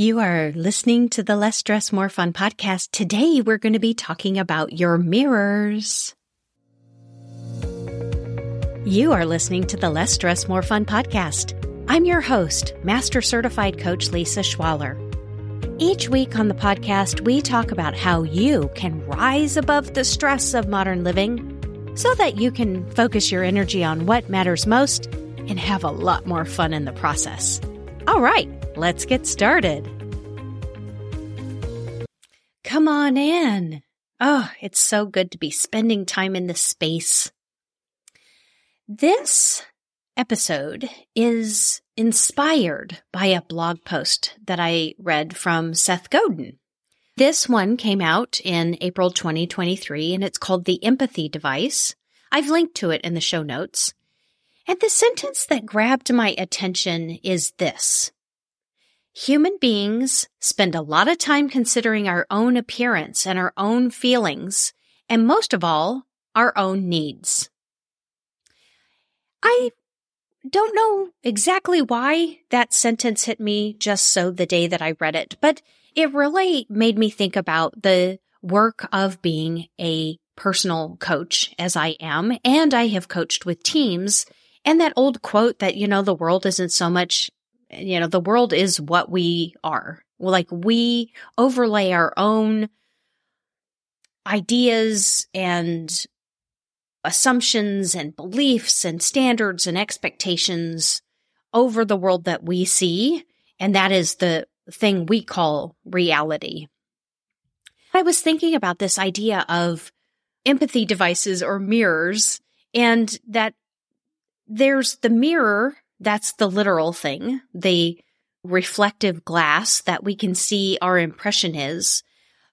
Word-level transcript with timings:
You 0.00 0.20
are 0.20 0.52
listening 0.54 1.08
to 1.08 1.24
the 1.24 1.34
Less 1.34 1.56
Stress, 1.56 1.92
More 1.92 2.08
Fun 2.08 2.32
podcast. 2.32 2.92
Today, 2.92 3.40
we're 3.40 3.58
going 3.58 3.72
to 3.72 3.80
be 3.80 3.94
talking 3.94 4.38
about 4.38 4.78
your 4.78 4.96
mirrors. 4.96 6.14
You 8.84 9.10
are 9.10 9.26
listening 9.26 9.64
to 9.64 9.76
the 9.76 9.90
Less 9.90 10.12
Stress, 10.12 10.46
More 10.46 10.62
Fun 10.62 10.84
podcast. 10.84 11.54
I'm 11.88 12.04
your 12.04 12.20
host, 12.20 12.74
Master 12.84 13.20
Certified 13.20 13.80
Coach 13.80 14.10
Lisa 14.10 14.42
Schwaller. 14.42 14.94
Each 15.80 16.08
week 16.08 16.38
on 16.38 16.46
the 16.46 16.54
podcast, 16.54 17.22
we 17.22 17.42
talk 17.42 17.72
about 17.72 17.96
how 17.96 18.22
you 18.22 18.70
can 18.76 19.04
rise 19.04 19.56
above 19.56 19.94
the 19.94 20.04
stress 20.04 20.54
of 20.54 20.68
modern 20.68 21.02
living 21.02 21.96
so 21.96 22.14
that 22.14 22.36
you 22.36 22.52
can 22.52 22.88
focus 22.92 23.32
your 23.32 23.42
energy 23.42 23.82
on 23.82 24.06
what 24.06 24.30
matters 24.30 24.64
most 24.64 25.06
and 25.06 25.58
have 25.58 25.82
a 25.82 25.90
lot 25.90 26.24
more 26.24 26.44
fun 26.44 26.72
in 26.72 26.84
the 26.84 26.92
process. 26.92 27.60
All 28.06 28.20
right, 28.20 28.48
let's 28.78 29.04
get 29.04 29.26
started. 29.26 29.86
Come 32.64 32.88
on 32.88 33.16
in. 33.16 33.82
Oh, 34.20 34.50
it's 34.60 34.80
so 34.80 35.06
good 35.06 35.30
to 35.32 35.38
be 35.38 35.50
spending 35.50 36.04
time 36.04 36.36
in 36.36 36.46
this 36.46 36.60
space. 36.60 37.30
This 38.86 39.64
episode 40.16 40.88
is 41.14 41.80
inspired 41.96 42.98
by 43.12 43.26
a 43.26 43.42
blog 43.42 43.84
post 43.84 44.36
that 44.46 44.58
I 44.60 44.94
read 44.98 45.36
from 45.36 45.74
Seth 45.74 46.10
Godin. 46.10 46.58
This 47.16 47.48
one 47.48 47.76
came 47.76 48.00
out 48.00 48.40
in 48.44 48.78
April 48.80 49.10
2023 49.10 50.14
and 50.14 50.22
it's 50.22 50.38
called 50.38 50.64
The 50.64 50.82
Empathy 50.84 51.28
Device. 51.28 51.96
I've 52.30 52.50
linked 52.50 52.76
to 52.76 52.90
it 52.90 53.00
in 53.02 53.14
the 53.14 53.20
show 53.20 53.42
notes. 53.42 53.94
And 54.66 54.78
the 54.80 54.90
sentence 54.90 55.46
that 55.46 55.66
grabbed 55.66 56.12
my 56.12 56.34
attention 56.36 57.18
is 57.22 57.52
this. 57.58 58.12
Human 59.22 59.58
beings 59.60 60.28
spend 60.38 60.76
a 60.76 60.80
lot 60.80 61.08
of 61.08 61.18
time 61.18 61.48
considering 61.48 62.06
our 62.06 62.24
own 62.30 62.56
appearance 62.56 63.26
and 63.26 63.36
our 63.36 63.52
own 63.56 63.90
feelings, 63.90 64.72
and 65.08 65.26
most 65.26 65.52
of 65.52 65.64
all, 65.64 66.06
our 66.36 66.56
own 66.56 66.88
needs. 66.88 67.50
I 69.42 69.72
don't 70.48 70.72
know 70.72 71.08
exactly 71.24 71.82
why 71.82 72.38
that 72.50 72.72
sentence 72.72 73.24
hit 73.24 73.40
me 73.40 73.74
just 73.74 74.06
so 74.06 74.30
the 74.30 74.46
day 74.46 74.68
that 74.68 74.80
I 74.80 74.94
read 75.00 75.16
it, 75.16 75.36
but 75.40 75.62
it 75.96 76.14
really 76.14 76.68
made 76.70 76.96
me 76.96 77.10
think 77.10 77.34
about 77.34 77.82
the 77.82 78.20
work 78.40 78.88
of 78.92 79.20
being 79.20 79.66
a 79.80 80.16
personal 80.36 80.96
coach 81.00 81.52
as 81.58 81.74
I 81.74 81.96
am, 81.98 82.38
and 82.44 82.72
I 82.72 82.86
have 82.86 83.08
coached 83.08 83.44
with 83.44 83.64
teams 83.64 84.26
and 84.64 84.80
that 84.80 84.92
old 84.94 85.22
quote 85.22 85.58
that, 85.58 85.76
you 85.76 85.88
know, 85.88 86.02
the 86.02 86.14
world 86.14 86.46
isn't 86.46 86.70
so 86.70 86.88
much, 86.88 87.32
you 87.70 88.00
know, 88.00 88.06
the 88.06 88.20
world 88.20 88.52
is 88.52 88.80
what 88.80 89.10
we 89.10 89.54
are. 89.62 90.02
Like 90.18 90.48
we 90.50 91.12
overlay 91.36 91.92
our 91.92 92.12
own 92.16 92.68
ideas 94.26 95.26
and 95.32 96.06
assumptions 97.04 97.94
and 97.94 98.14
beliefs 98.16 98.84
and 98.84 99.02
standards 99.02 99.66
and 99.66 99.78
expectations 99.78 101.00
over 101.54 101.84
the 101.84 101.96
world 101.96 102.24
that 102.24 102.42
we 102.42 102.64
see. 102.64 103.24
And 103.58 103.74
that 103.74 103.92
is 103.92 104.16
the 104.16 104.46
thing 104.70 105.06
we 105.06 105.22
call 105.22 105.76
reality. 105.84 106.66
I 107.94 108.02
was 108.02 108.20
thinking 108.20 108.54
about 108.54 108.78
this 108.78 108.98
idea 108.98 109.46
of 109.48 109.90
empathy 110.44 110.84
devices 110.84 111.42
or 111.42 111.58
mirrors 111.58 112.40
and 112.74 113.18
that 113.28 113.54
there's 114.46 114.96
the 114.96 115.10
mirror. 115.10 115.76
That's 116.00 116.32
the 116.32 116.48
literal 116.48 116.92
thing, 116.92 117.40
the 117.54 117.98
reflective 118.44 119.24
glass 119.24 119.82
that 119.82 120.04
we 120.04 120.14
can 120.14 120.34
see 120.34 120.78
our 120.80 120.98
impression 120.98 121.54
is, 121.54 122.02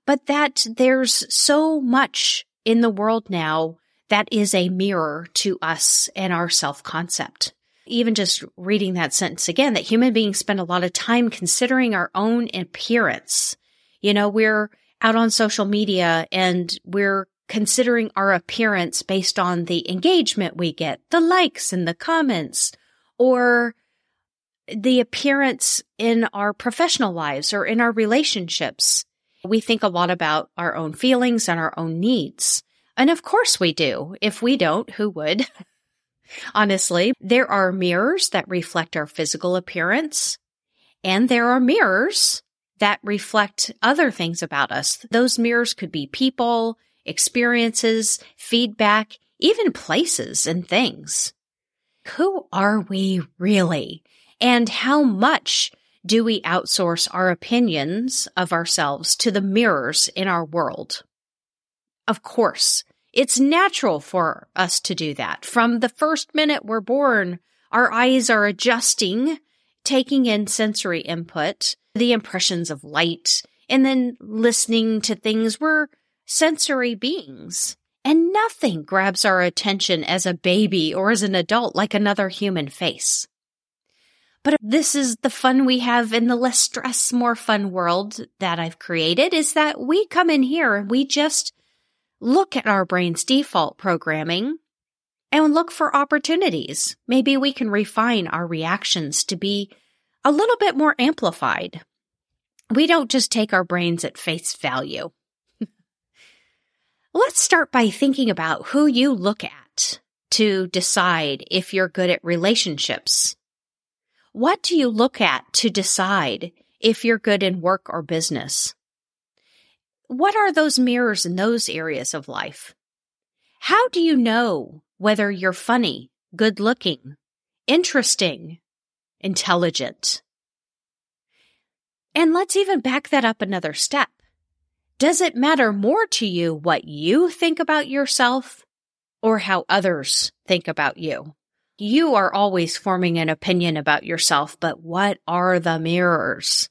but 0.06 0.26
that 0.26 0.66
there's 0.76 1.24
so 1.34 1.80
much 1.80 2.46
in 2.64 2.82
the 2.82 2.90
world 2.90 3.30
now 3.30 3.78
that 4.10 4.28
is 4.32 4.54
a 4.54 4.70
mirror 4.70 5.28
to 5.34 5.58
us 5.62 6.09
and 6.16 6.34
our 6.34 6.50
self 6.50 6.84
concept. 6.84 7.53
Even 7.88 8.16
just 8.16 8.44
reading 8.58 8.96
that 8.96 9.14
sentence 9.14 9.48
again, 9.48 9.74
that 9.74 9.84
human 9.84 10.12
beings 10.12 10.40
spend 10.40 10.59
a 10.59 10.64
lot 10.64 10.84
of 10.84 10.92
time 10.92 11.30
considering 11.30 11.94
our 11.94 12.09
own 12.16 12.50
appearance. 12.53 13.56
You 14.02 14.14
know, 14.14 14.28
we're 14.28 14.72
out 15.02 15.16
on 15.16 15.30
social 15.30 15.66
media 15.66 16.25
and 16.31 16.75
we're 16.84 17.28
considering 17.48 18.09
our 18.16 18.34
appearance 18.34 19.03
based 19.03 19.38
on 19.38 19.66
the 19.66 19.90
engagement 19.90 20.58
we 20.58 20.74
get, 20.74 21.00
the 21.12 21.19
likes 21.19 21.72
and 21.72 21.88
the 21.88 21.94
comments, 21.94 22.72
or 23.18 23.76
the 24.68 25.00
appearance 25.00 25.84
in 25.98 26.28
our 26.34 26.53
professional 26.53 27.14
lives 27.14 27.53
or 27.53 27.66
in 27.66 27.81
our 27.81 27.92
relationships. 27.92 29.06
We 29.44 29.59
think 29.59 29.84
a 29.84 29.90
lot 29.90 30.09
about 30.09 30.50
our 30.58 30.76
own 30.76 30.94
feelings 30.94 31.48
and 31.48 31.59
our 31.59 31.74
own 31.78 32.00
needs. 32.00 32.64
And 32.98 33.09
of 33.09 33.22
course 33.22 33.59
we 33.59 33.74
do. 33.74 34.16
If 34.22 34.42
we 34.42 34.58
don't, 34.58 34.90
who 34.92 35.09
would? 35.12 35.48
Honestly, 36.56 37.14
there 37.20 37.50
are 37.50 37.72
mirrors 37.72 38.30
that 38.30 38.48
reflect 38.48 38.98
our 38.98 39.06
physical 39.06 39.56
appearance 39.56 40.40
and 41.06 41.30
there 41.30 41.50
are 41.50 41.59
mirrors 41.59 42.42
that 42.80 43.00
reflect 43.04 43.72
other 43.84 44.09
things 44.09 44.42
about 44.42 44.72
us. 44.72 44.98
Those 45.12 45.38
mirrors 45.38 45.75
could 45.75 45.92
be 45.92 46.08
people, 46.08 46.80
experiences, 47.06 48.18
feedback, 48.36 49.20
even 49.40 49.72
places 49.72 50.48
and 50.48 50.68
things. 50.68 51.31
Who 52.10 52.48
are 52.52 52.82
we 52.82 53.22
really? 53.38 54.04
And 54.40 54.70
how 54.70 55.04
much 55.04 55.72
do 56.06 56.24
we 56.24 56.42
outsource 56.42 57.08
our 57.12 57.30
opinions 57.30 58.28
of 58.38 58.54
ourselves 58.54 59.16
to 59.18 59.32
the 59.32 59.42
mirrors 59.42 60.08
in 60.10 60.28
our 60.28 60.46
world? 60.46 61.04
Of 62.08 62.22
course, 62.22 62.84
it's 63.12 63.40
natural 63.40 64.00
for 64.00 64.48
us 64.56 64.80
to 64.82 64.94
do 64.94 65.14
that. 65.16 65.46
From 65.46 65.80
the 65.80 65.90
first 65.90 66.36
minute 66.36 66.66
we're 66.66 66.82
born, 66.82 67.40
our 67.72 67.92
eyes 67.92 68.30
are 68.30 68.46
adjusting, 68.46 69.40
taking 69.84 70.26
in 70.26 70.48
sensory 70.48 71.02
input, 71.02 71.76
the 71.96 72.12
impressions 72.12 72.70
of 72.70 72.84
light, 72.84 73.42
and 73.68 73.86
then 73.86 74.18
listening 74.20 75.02
to 75.02 75.16
things 75.16 75.60
we're 75.60 75.88
sensory 76.26 76.94
beings. 76.94 77.78
And 78.06 78.32
nothing 78.32 78.84
grabs 78.84 79.26
our 79.26 79.42
attention 79.42 80.04
as 80.04 80.28
a 80.28 80.36
baby 80.36 80.94
or 80.94 81.10
as 81.10 81.24
an 81.24 81.34
adult 81.34 81.76
like 81.76 81.96
another 81.96 82.30
human 82.30 82.70
face. 82.70 83.28
But 84.44 84.58
this 84.62 84.94
is 84.94 85.16
the 85.24 85.32
fun 85.32 85.66
we 85.66 85.80
have 85.80 86.14
in 86.14 86.28
the 86.28 86.36
less 86.36 86.60
stress, 86.60 87.12
more 87.12 87.36
fun 87.36 87.72
world 87.72 88.24
that 88.40 88.60
I've 88.60 88.78
created 88.78 89.34
is 89.34 89.54
that 89.54 89.80
we 89.82 90.06
come 90.06 90.30
in 90.30 90.44
here 90.44 90.76
and 90.76 90.88
we 90.88 91.08
just 91.08 91.52
look 92.22 92.56
at 92.56 92.68
our 92.68 92.86
brain's 92.86 93.24
default 93.24 93.80
programming 93.80 94.60
and 95.32 95.56
look 95.56 95.72
for 95.72 95.96
opportunities. 95.96 96.96
Maybe 97.08 97.38
we 97.38 97.54
can 97.54 97.72
refine 97.72 98.28
our 98.28 98.46
reactions 98.46 99.24
to 99.26 99.36
be 99.36 99.72
a 100.24 100.32
little 100.32 100.58
bit 100.58 100.78
more 100.78 100.94
amplified. 101.00 101.82
We 102.70 102.86
don't 102.86 103.10
just 103.10 103.32
take 103.32 103.52
our 103.52 103.64
brains 103.64 104.06
at 104.06 104.16
face 104.16 104.56
value. 104.56 105.10
Let's 107.18 107.40
start 107.40 107.72
by 107.72 107.92
thinking 107.92 108.30
about 108.30 108.66
who 108.66 108.88
you 108.88 109.14
look 109.14 109.46
at 109.46 110.02
to 110.31 110.68
decide 110.68 111.46
if 111.50 111.74
you're 111.74 111.88
good 111.88 112.09
at 112.09 112.20
relationships. 112.26 113.38
What 114.34 114.62
do 114.62 114.76
you 114.76 114.90
look 114.90 115.22
at 115.22 115.46
to 115.54 115.70
decide 115.70 116.52
if 116.81 117.06
you're 117.06 117.18
good 117.18 117.42
in 117.42 117.62
work 117.62 117.84
or 117.88 118.02
business? 118.02 118.75
What 120.08 120.36
are 120.36 120.52
those 120.52 120.78
mirrors 120.78 121.25
in 121.25 121.38
those 121.38 121.70
areas 121.70 122.14
of 122.14 122.28
life? 122.28 122.75
How 123.62 123.88
do 123.88 124.02
you 124.02 124.18
know 124.18 124.84
whether 124.98 125.31
you're 125.31 125.54
funny, 125.54 126.12
good 126.36 126.59
looking, 126.59 127.16
interesting, 127.66 128.59
intelligent? 129.22 130.22
And 132.14 132.34
let's 132.34 132.58
even 132.58 132.81
back 132.81 133.07
that 133.07 133.24
up 133.24 133.42
another 133.42 133.72
step. 133.72 134.10
Does 134.97 135.19
it 135.19 135.36
matter 135.36 135.74
more 135.74 136.07
to 136.12 136.25
you 136.25 136.53
what 136.53 136.86
you 136.86 137.30
think 137.30 137.59
about 137.59 137.89
yourself 137.89 138.65
or 139.21 139.39
how 139.39 139.65
others 139.68 140.31
think 140.47 140.69
about 140.69 140.97
you? 140.97 141.36
You 141.77 142.15
are 142.15 142.33
always 142.33 142.77
forming 142.77 143.18
an 143.18 143.27
opinion 143.27 143.75
about 143.75 144.06
yourself, 144.06 144.57
but 144.57 144.81
what 144.81 145.18
are 145.27 145.59
the 145.59 145.80
mirrors? 145.80 146.69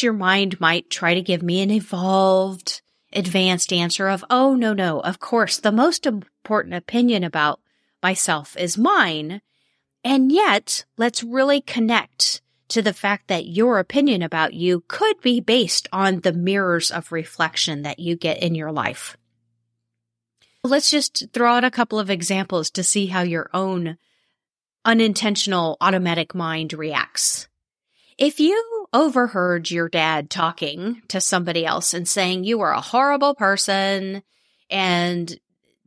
Your 0.00 0.12
mind 0.12 0.60
might 0.60 0.90
try 0.90 1.14
to 1.14 1.22
give 1.22 1.42
me 1.42 1.60
an 1.60 1.72
evolved, 1.72 2.82
advanced 3.12 3.72
answer 3.72 4.06
of, 4.06 4.24
oh, 4.30 4.54
no, 4.54 4.72
no, 4.72 5.00
of 5.00 5.18
course, 5.18 5.58
the 5.58 5.72
most 5.72 6.06
important 6.06 6.74
opinion 6.74 7.24
about 7.24 7.60
myself 8.00 8.56
is 8.56 8.78
mine. 8.78 9.40
And 10.04 10.30
yet, 10.30 10.84
let's 10.96 11.24
really 11.24 11.62
connect 11.62 12.42
to 12.68 12.82
the 12.82 12.92
fact 12.92 13.28
that 13.28 13.46
your 13.46 13.78
opinion 13.78 14.22
about 14.22 14.54
you 14.54 14.84
could 14.88 15.20
be 15.20 15.40
based 15.40 15.88
on 15.92 16.20
the 16.20 16.32
mirrors 16.32 16.90
of 16.90 17.12
reflection 17.12 17.82
that 17.82 17.98
you 17.98 18.16
get 18.16 18.42
in 18.42 18.54
your 18.54 18.72
life. 18.72 19.16
Let's 20.64 20.90
just 20.90 21.26
throw 21.32 21.52
out 21.52 21.64
a 21.64 21.70
couple 21.70 21.98
of 21.98 22.10
examples 22.10 22.70
to 22.70 22.82
see 22.82 23.06
how 23.06 23.22
your 23.22 23.48
own 23.54 23.98
unintentional 24.84 25.76
automatic 25.80 26.34
mind 26.34 26.72
reacts. 26.72 27.48
If 28.18 28.40
you 28.40 28.86
overheard 28.92 29.70
your 29.70 29.88
dad 29.88 30.30
talking 30.30 31.02
to 31.08 31.20
somebody 31.20 31.66
else 31.66 31.92
and 31.92 32.08
saying 32.08 32.44
you 32.44 32.60
are 32.62 32.72
a 32.72 32.80
horrible 32.80 33.34
person 33.34 34.22
and 34.70 35.38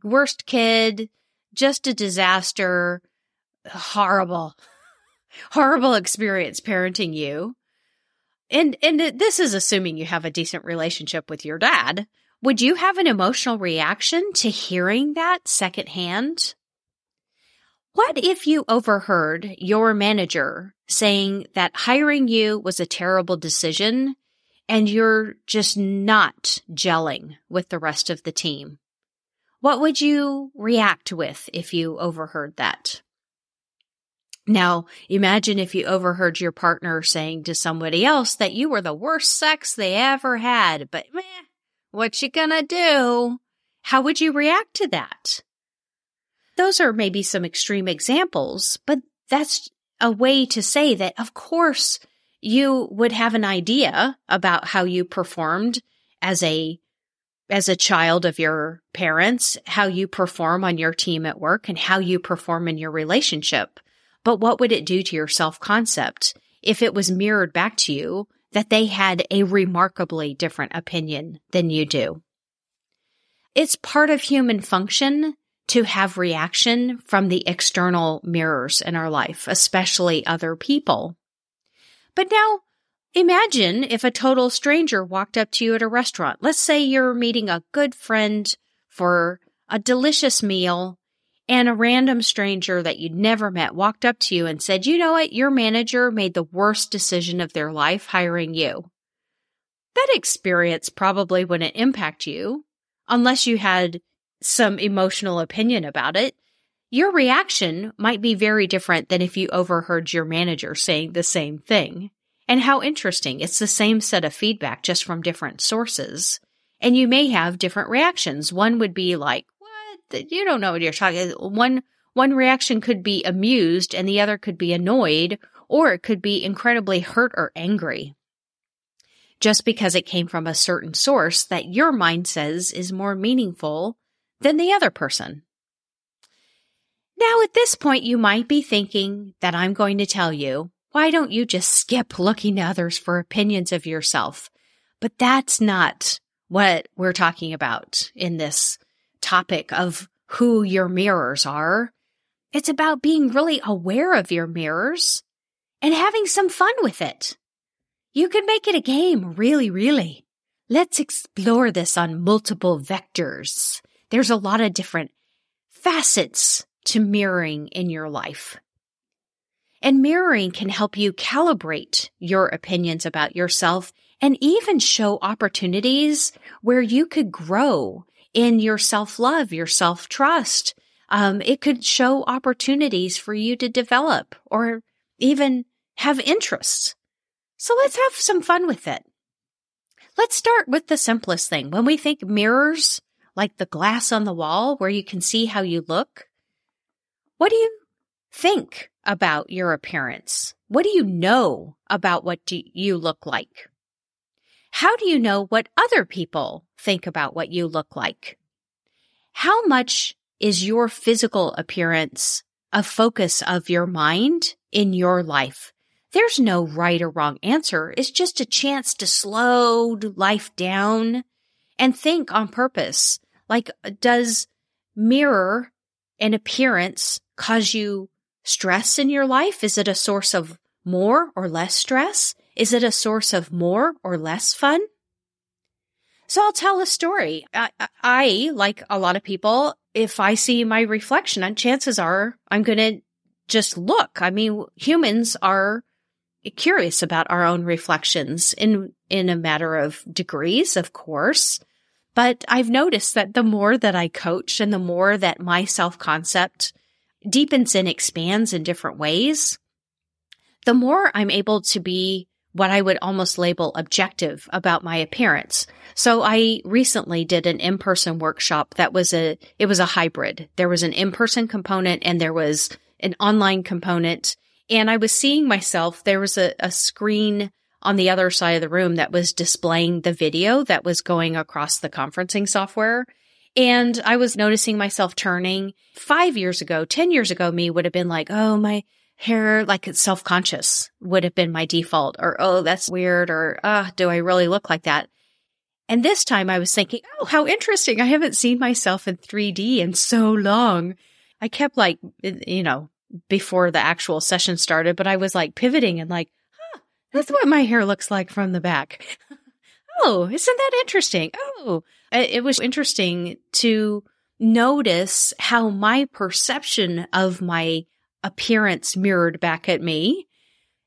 worst 0.02 0.46
kid, 0.46 1.10
just 1.52 1.86
a 1.86 1.94
disaster, 1.94 3.02
horrible, 3.68 4.54
horrible 5.52 5.94
experience 5.94 6.60
parenting 6.60 7.14
you. 7.14 7.56
And 8.50 8.76
and 8.82 9.00
this 9.00 9.38
is 9.38 9.54
assuming 9.54 9.96
you 9.96 10.06
have 10.06 10.24
a 10.24 10.30
decent 10.30 10.64
relationship 10.64 11.30
with 11.30 11.44
your 11.44 11.58
dad. 11.58 12.06
Would 12.42 12.60
you 12.60 12.74
have 12.74 12.98
an 12.98 13.06
emotional 13.06 13.58
reaction 13.58 14.32
to 14.34 14.50
hearing 14.50 15.14
that 15.14 15.46
secondhand? 15.46 16.54
What 17.92 18.18
if 18.18 18.46
you 18.46 18.64
overheard 18.68 19.54
your 19.58 19.94
manager 19.94 20.74
saying 20.88 21.46
that 21.54 21.72
hiring 21.74 22.28
you 22.28 22.58
was 22.58 22.80
a 22.80 22.86
terrible 22.86 23.36
decision 23.36 24.16
and 24.68 24.88
you're 24.88 25.34
just 25.46 25.76
not 25.76 26.58
gelling 26.72 27.36
with 27.48 27.68
the 27.68 27.78
rest 27.78 28.08
of 28.08 28.22
the 28.22 28.32
team? 28.32 28.78
What 29.60 29.80
would 29.80 30.00
you 30.00 30.50
react 30.54 31.12
with 31.12 31.50
if 31.52 31.74
you 31.74 31.98
overheard 31.98 32.56
that? 32.56 33.02
Now, 34.50 34.86
imagine 35.08 35.60
if 35.60 35.76
you 35.76 35.84
overheard 35.86 36.40
your 36.40 36.50
partner 36.50 37.02
saying 37.02 37.44
to 37.44 37.54
somebody 37.54 38.04
else 38.04 38.34
that 38.34 38.52
you 38.52 38.68
were 38.68 38.82
the 38.82 38.92
worst 38.92 39.38
sex 39.38 39.76
they 39.76 39.94
ever 39.94 40.38
had, 40.38 40.90
but 40.90 41.06
meh, 41.14 41.22
what 41.92 42.20
you 42.20 42.28
gonna 42.28 42.64
do? 42.64 43.38
How 43.82 44.00
would 44.02 44.20
you 44.20 44.32
react 44.32 44.74
to 44.74 44.88
that? 44.88 45.44
Those 46.56 46.80
are 46.80 46.92
maybe 46.92 47.22
some 47.22 47.44
extreme 47.44 47.86
examples, 47.86 48.76
but 48.86 48.98
that's 49.28 49.70
a 50.00 50.10
way 50.10 50.46
to 50.46 50.62
say 50.64 50.96
that, 50.96 51.14
of 51.16 51.32
course, 51.32 52.00
you 52.40 52.88
would 52.90 53.12
have 53.12 53.36
an 53.36 53.44
idea 53.44 54.18
about 54.28 54.66
how 54.66 54.82
you 54.82 55.04
performed 55.04 55.80
as 56.20 56.42
a 56.42 56.80
as 57.48 57.68
a 57.68 57.76
child 57.76 58.24
of 58.24 58.40
your 58.40 58.82
parents, 58.92 59.56
how 59.66 59.86
you 59.86 60.08
perform 60.08 60.64
on 60.64 60.76
your 60.76 60.92
team 60.92 61.24
at 61.24 61.38
work 61.38 61.68
and 61.68 61.78
how 61.78 62.00
you 62.00 62.18
perform 62.18 62.66
in 62.66 62.78
your 62.78 62.90
relationship. 62.90 63.78
But 64.24 64.40
what 64.40 64.60
would 64.60 64.72
it 64.72 64.86
do 64.86 65.02
to 65.02 65.16
your 65.16 65.28
self 65.28 65.58
concept 65.60 66.36
if 66.62 66.82
it 66.82 66.94
was 66.94 67.10
mirrored 67.10 67.52
back 67.52 67.76
to 67.78 67.92
you 67.92 68.28
that 68.52 68.70
they 68.70 68.86
had 68.86 69.24
a 69.30 69.44
remarkably 69.44 70.34
different 70.34 70.72
opinion 70.74 71.40
than 71.52 71.70
you 71.70 71.86
do? 71.86 72.22
It's 73.54 73.76
part 73.76 74.10
of 74.10 74.22
human 74.22 74.60
function 74.60 75.34
to 75.68 75.82
have 75.84 76.18
reaction 76.18 76.98
from 76.98 77.28
the 77.28 77.46
external 77.46 78.20
mirrors 78.24 78.80
in 78.80 78.96
our 78.96 79.10
life, 79.10 79.46
especially 79.48 80.26
other 80.26 80.56
people. 80.56 81.16
But 82.14 82.28
now 82.30 82.60
Imagine 83.14 83.82
if 83.82 84.04
a 84.04 84.10
total 84.12 84.50
stranger 84.50 85.04
walked 85.04 85.36
up 85.36 85.50
to 85.52 85.64
you 85.64 85.74
at 85.74 85.82
a 85.82 85.88
restaurant. 85.88 86.38
Let's 86.40 86.60
say 86.60 86.80
you're 86.80 87.12
meeting 87.12 87.48
a 87.48 87.64
good 87.72 87.92
friend 87.92 88.52
for 88.88 89.40
a 89.68 89.80
delicious 89.80 90.44
meal 90.44 90.96
and 91.50 91.68
a 91.68 91.74
random 91.74 92.22
stranger 92.22 92.80
that 92.80 93.00
you'd 93.00 93.12
never 93.12 93.50
met 93.50 93.74
walked 93.74 94.04
up 94.04 94.20
to 94.20 94.36
you 94.36 94.46
and 94.46 94.62
said, 94.62 94.86
you 94.86 94.96
know 94.96 95.12
what? 95.12 95.32
Your 95.32 95.50
manager 95.50 96.12
made 96.12 96.32
the 96.32 96.44
worst 96.44 96.92
decision 96.92 97.40
of 97.40 97.52
their 97.52 97.72
life 97.72 98.06
hiring 98.06 98.54
you. 98.54 98.88
That 99.96 100.06
experience 100.14 100.88
probably 100.90 101.44
wouldn't 101.44 101.74
impact 101.74 102.28
you 102.28 102.64
unless 103.08 103.48
you 103.48 103.58
had 103.58 104.00
some 104.40 104.78
emotional 104.78 105.40
opinion 105.40 105.84
about 105.84 106.16
it. 106.16 106.36
Your 106.88 107.10
reaction 107.10 107.92
might 107.98 108.20
be 108.20 108.34
very 108.34 108.68
different 108.68 109.08
than 109.08 109.20
if 109.20 109.36
you 109.36 109.48
overheard 109.48 110.12
your 110.12 110.24
manager 110.24 110.76
saying 110.76 111.12
the 111.12 111.24
same 111.24 111.58
thing. 111.58 112.12
And 112.46 112.60
how 112.60 112.80
interesting. 112.80 113.40
It's 113.40 113.58
the 113.58 113.66
same 113.66 114.00
set 114.00 114.24
of 114.24 114.32
feedback 114.32 114.84
just 114.84 115.02
from 115.02 115.20
different 115.20 115.60
sources. 115.60 116.38
And 116.80 116.96
you 116.96 117.08
may 117.08 117.26
have 117.30 117.58
different 117.58 117.90
reactions. 117.90 118.52
One 118.52 118.78
would 118.78 118.94
be 118.94 119.16
like? 119.16 119.46
You 120.12 120.44
don't 120.44 120.60
know 120.60 120.72
what 120.72 120.82
you're 120.82 120.92
talking. 120.92 121.30
One, 121.30 121.82
one 122.14 122.34
reaction 122.34 122.80
could 122.80 123.02
be 123.02 123.22
amused 123.24 123.94
and 123.94 124.08
the 124.08 124.20
other 124.20 124.38
could 124.38 124.58
be 124.58 124.72
annoyed 124.72 125.38
or 125.68 125.92
it 125.92 126.02
could 126.02 126.20
be 126.20 126.44
incredibly 126.44 127.00
hurt 127.00 127.32
or 127.36 127.52
angry. 127.54 128.16
Just 129.40 129.64
because 129.64 129.94
it 129.94 130.06
came 130.06 130.26
from 130.26 130.46
a 130.46 130.54
certain 130.54 130.94
source 130.94 131.44
that 131.44 131.72
your 131.72 131.92
mind 131.92 132.26
says 132.26 132.72
is 132.72 132.92
more 132.92 133.14
meaningful 133.14 133.96
than 134.40 134.56
the 134.56 134.72
other 134.72 134.90
person. 134.90 135.42
Now, 137.18 137.42
at 137.42 137.54
this 137.54 137.74
point, 137.74 138.02
you 138.02 138.18
might 138.18 138.48
be 138.48 138.62
thinking 138.62 139.34
that 139.40 139.54
I'm 139.54 139.74
going 139.74 139.98
to 139.98 140.06
tell 140.06 140.32
you 140.32 140.70
why 140.92 141.10
don't 141.10 141.30
you 141.30 141.46
just 141.46 141.70
skip 141.72 142.18
looking 142.18 142.56
to 142.56 142.62
others 142.62 142.98
for 142.98 143.18
opinions 143.18 143.70
of 143.70 143.86
yourself? 143.86 144.50
But 145.00 145.12
that's 145.18 145.60
not 145.60 146.18
what 146.48 146.88
we're 146.96 147.12
talking 147.12 147.52
about 147.52 148.10
in 148.16 148.38
this 148.38 148.76
topic 149.20 149.72
of 149.72 150.08
who 150.26 150.62
your 150.62 150.88
mirrors 150.88 151.46
are. 151.46 151.92
It's 152.52 152.68
about 152.68 153.02
being 153.02 153.28
really 153.28 153.60
aware 153.64 154.14
of 154.14 154.30
your 154.30 154.46
mirrors 154.46 155.22
and 155.82 155.94
having 155.94 156.26
some 156.26 156.48
fun 156.48 156.72
with 156.82 157.00
it. 157.02 157.36
You 158.12 158.28
can 158.28 158.44
make 158.46 158.66
it 158.66 158.74
a 158.74 158.80
game, 158.80 159.34
really, 159.34 159.70
really. 159.70 160.24
Let's 160.68 161.00
explore 161.00 161.70
this 161.70 161.96
on 161.96 162.22
multiple 162.22 162.78
vectors. 162.78 163.80
There's 164.10 164.30
a 164.30 164.36
lot 164.36 164.60
of 164.60 164.74
different 164.74 165.10
facets 165.70 166.66
to 166.86 167.00
mirroring 167.00 167.68
in 167.68 167.90
your 167.90 168.08
life. 168.08 168.56
And 169.82 170.02
mirroring 170.02 170.50
can 170.50 170.68
help 170.68 170.96
you 170.96 171.12
calibrate 171.12 172.10
your 172.18 172.48
opinions 172.48 173.06
about 173.06 173.34
yourself 173.34 173.92
and 174.20 174.36
even 174.40 174.78
show 174.78 175.18
opportunities 175.22 176.32
where 176.62 176.82
you 176.82 177.06
could 177.06 177.32
grow 177.32 178.04
in 178.34 178.60
your 178.60 178.78
self 178.78 179.18
love, 179.18 179.52
your 179.52 179.66
self 179.66 180.08
trust. 180.08 180.74
Um, 181.08 181.42
it 181.42 181.60
could 181.60 181.84
show 181.84 182.24
opportunities 182.24 183.16
for 183.16 183.34
you 183.34 183.56
to 183.56 183.68
develop 183.68 184.36
or 184.46 184.82
even 185.18 185.64
have 185.96 186.20
interests. 186.20 186.94
So 187.56 187.74
let's 187.76 187.96
have 187.96 188.12
some 188.12 188.42
fun 188.42 188.66
with 188.66 188.86
it. 188.86 189.04
Let's 190.16 190.36
start 190.36 190.68
with 190.68 190.86
the 190.86 190.96
simplest 190.96 191.48
thing. 191.48 191.70
When 191.70 191.84
we 191.84 191.96
think 191.96 192.22
mirrors, 192.22 193.00
like 193.34 193.56
the 193.56 193.66
glass 193.66 194.12
on 194.12 194.24
the 194.24 194.32
wall 194.32 194.76
where 194.76 194.90
you 194.90 195.04
can 195.04 195.20
see 195.20 195.46
how 195.46 195.62
you 195.62 195.84
look, 195.86 196.28
what 197.38 197.50
do 197.50 197.56
you 197.56 197.78
think 198.30 198.90
about 199.04 199.50
your 199.50 199.72
appearance? 199.72 200.54
What 200.68 200.84
do 200.84 200.90
you 200.90 201.04
know 201.04 201.76
about 201.88 202.24
what 202.24 202.44
do 202.46 202.62
you 202.72 202.96
look 202.96 203.26
like? 203.26 203.68
How 204.70 204.96
do 204.96 205.08
you 205.08 205.18
know 205.18 205.46
what 205.46 205.68
other 205.76 206.04
people 206.04 206.64
think 206.80 207.06
about 207.06 207.34
what 207.34 207.52
you 207.52 207.66
look 207.66 207.94
like? 207.94 208.38
How 209.32 209.64
much 209.66 210.16
is 210.38 210.66
your 210.66 210.88
physical 210.88 211.52
appearance 211.54 212.42
a 212.72 212.82
focus 212.82 213.42
of 213.42 213.68
your 213.68 213.86
mind 213.86 214.54
in 214.72 214.92
your 214.92 215.22
life? 215.22 215.72
There's 216.12 216.40
no 216.40 216.66
right 216.66 217.00
or 217.00 217.10
wrong 217.10 217.38
answer. 217.42 217.94
It's 217.96 218.10
just 218.10 218.40
a 218.40 218.46
chance 218.46 218.94
to 218.94 219.06
slow 219.06 219.98
life 220.16 220.54
down 220.56 221.24
and 221.78 221.96
think 221.96 222.32
on 222.32 222.48
purpose. 222.48 223.20
Like, 223.48 223.70
does 224.00 224.48
mirror 224.96 225.72
and 226.18 226.34
appearance 226.34 227.20
cause 227.36 227.74
you 227.74 228.10
stress 228.44 228.98
in 228.98 229.08
your 229.08 229.26
life? 229.26 229.62
Is 229.62 229.78
it 229.78 229.88
a 229.88 229.94
source 229.94 230.34
of 230.34 230.58
more 230.84 231.30
or 231.36 231.48
less 231.48 231.74
stress? 231.74 232.34
Is 232.56 232.72
it 232.72 232.82
a 232.82 232.92
source 232.92 233.32
of 233.32 233.52
more 233.52 233.94
or 234.02 234.18
less 234.18 234.52
fun? 234.52 234.80
So 236.30 236.44
I'll 236.44 236.52
tell 236.52 236.80
a 236.80 236.86
story. 236.86 237.44
I, 237.52 237.70
I, 238.04 238.50
like 238.54 238.84
a 238.88 239.00
lot 239.00 239.16
of 239.16 239.24
people, 239.24 239.74
if 239.94 240.20
I 240.20 240.34
see 240.34 240.62
my 240.62 240.82
reflection, 240.82 241.42
and 241.42 241.58
chances 241.58 241.98
are 241.98 242.36
I'm 242.48 242.62
going 242.62 242.78
to 242.78 243.00
just 243.48 243.76
look. 243.76 244.22
I 244.22 244.30
mean, 244.30 244.64
humans 244.76 245.36
are 245.42 245.82
curious 246.54 247.02
about 247.02 247.26
our 247.30 247.44
own 247.44 247.64
reflections 247.64 248.52
in, 248.52 248.92
in 249.08 249.28
a 249.28 249.34
matter 249.34 249.74
of 249.74 250.04
degrees, 250.08 250.76
of 250.76 250.92
course. 250.92 251.58
But 252.14 252.44
I've 252.46 252.70
noticed 252.70 253.14
that 253.14 253.34
the 253.34 253.42
more 253.42 253.76
that 253.76 253.96
I 253.96 254.06
coach 254.06 254.60
and 254.60 254.72
the 254.72 254.78
more 254.78 255.16
that 255.16 255.40
my 255.40 255.64
self 255.64 255.98
concept 255.98 256.72
deepens 257.28 257.74
and 257.74 257.88
expands 257.88 258.52
in 258.52 258.62
different 258.62 258.98
ways, 258.98 259.58
the 260.64 260.74
more 260.74 261.10
I'm 261.12 261.30
able 261.30 261.60
to 261.62 261.80
be 261.80 262.28
what 262.52 262.70
I 262.70 262.80
would 262.80 262.98
almost 263.00 263.38
label 263.38 263.72
objective 263.74 264.48
about 264.52 264.84
my 264.84 264.96
appearance. 264.96 265.66
So 265.94 266.22
I 266.22 266.60
recently 266.64 267.24
did 267.24 267.46
an 267.46 267.60
in-person 267.60 268.18
workshop 268.18 268.74
that 268.74 268.92
was 268.92 269.12
a, 269.14 269.38
it 269.58 269.66
was 269.66 269.78
a 269.78 269.84
hybrid. 269.84 270.48
There 270.56 270.68
was 270.68 270.82
an 270.82 270.92
in-person 270.92 271.48
component 271.48 272.02
and 272.04 272.20
there 272.20 272.32
was 272.32 272.70
an 273.00 273.14
online 273.20 273.62
component. 273.62 274.36
And 274.68 274.90
I 274.90 274.96
was 274.96 275.12
seeing 275.12 275.46
myself, 275.46 276.04
there 276.04 276.20
was 276.20 276.38
a, 276.38 276.54
a 276.58 276.70
screen 276.70 277.50
on 277.82 277.96
the 277.96 278.10
other 278.10 278.30
side 278.30 278.52
of 278.52 278.60
the 278.60 278.68
room 278.68 278.96
that 278.96 279.12
was 279.12 279.32
displaying 279.32 280.02
the 280.02 280.12
video 280.12 280.64
that 280.64 280.84
was 280.84 281.00
going 281.00 281.36
across 281.36 281.78
the 281.78 281.88
conferencing 281.88 282.48
software. 282.48 283.06
And 283.56 284.00
I 284.04 284.16
was 284.16 284.36
noticing 284.36 284.78
myself 284.78 285.16
turning 285.16 285.72
five 285.94 286.36
years 286.36 286.60
ago, 286.60 286.84
10 286.84 287.10
years 287.10 287.30
ago, 287.30 287.50
me 287.50 287.70
would 287.70 287.84
have 287.84 287.92
been 287.92 288.08
like, 288.08 288.30
Oh, 288.30 288.56
my, 288.56 288.84
hair 289.20 289.66
like 289.66 289.86
it's 289.86 290.00
self 290.00 290.24
conscious 290.24 290.90
would 291.00 291.24
have 291.24 291.34
been 291.34 291.52
my 291.52 291.66
default 291.66 292.16
or, 292.18 292.36
oh, 292.38 292.62
that's 292.62 292.88
weird 292.88 293.28
or, 293.28 293.60
ah, 293.62 293.88
uh, 293.88 293.90
do 293.94 294.08
I 294.08 294.16
really 294.16 294.48
look 294.48 294.70
like 294.70 294.84
that? 294.84 295.10
And 295.90 296.02
this 296.02 296.24
time 296.24 296.48
I 296.48 296.58
was 296.58 296.74
thinking, 296.74 297.00
oh, 297.18 297.26
how 297.26 297.46
interesting. 297.46 298.00
I 298.00 298.06
haven't 298.06 298.36
seen 298.36 298.58
myself 298.58 299.06
in 299.06 299.18
3D 299.18 299.78
in 299.78 299.92
so 299.92 300.32
long. 300.32 300.94
I 301.40 301.48
kept 301.48 301.76
like, 301.76 301.98
you 302.22 302.62
know, 302.62 302.88
before 303.28 303.70
the 303.70 303.78
actual 303.78 304.22
session 304.22 304.56
started, 304.56 304.96
but 304.96 305.06
I 305.06 305.16
was 305.16 305.34
like 305.34 305.54
pivoting 305.54 306.00
and 306.00 306.08
like, 306.08 306.30
huh, 306.58 306.80
that's 307.12 307.30
what 307.30 307.46
my 307.46 307.64
hair 307.64 307.84
looks 307.84 308.10
like 308.10 308.30
from 308.30 308.52
the 308.52 308.60
back. 308.60 309.18
oh, 310.00 310.30
isn't 310.32 310.56
that 310.56 310.78
interesting? 310.80 311.30
Oh, 311.34 311.84
it 312.10 312.42
was 312.42 312.58
interesting 312.58 313.36
to 313.52 314.02
notice 314.38 315.34
how 315.38 315.68
my 315.68 316.06
perception 316.06 317.06
of 317.12 317.42
my 317.42 317.84
appearance 318.22 318.96
mirrored 318.96 319.40
back 319.40 319.68
at 319.68 319.82
me 319.82 320.26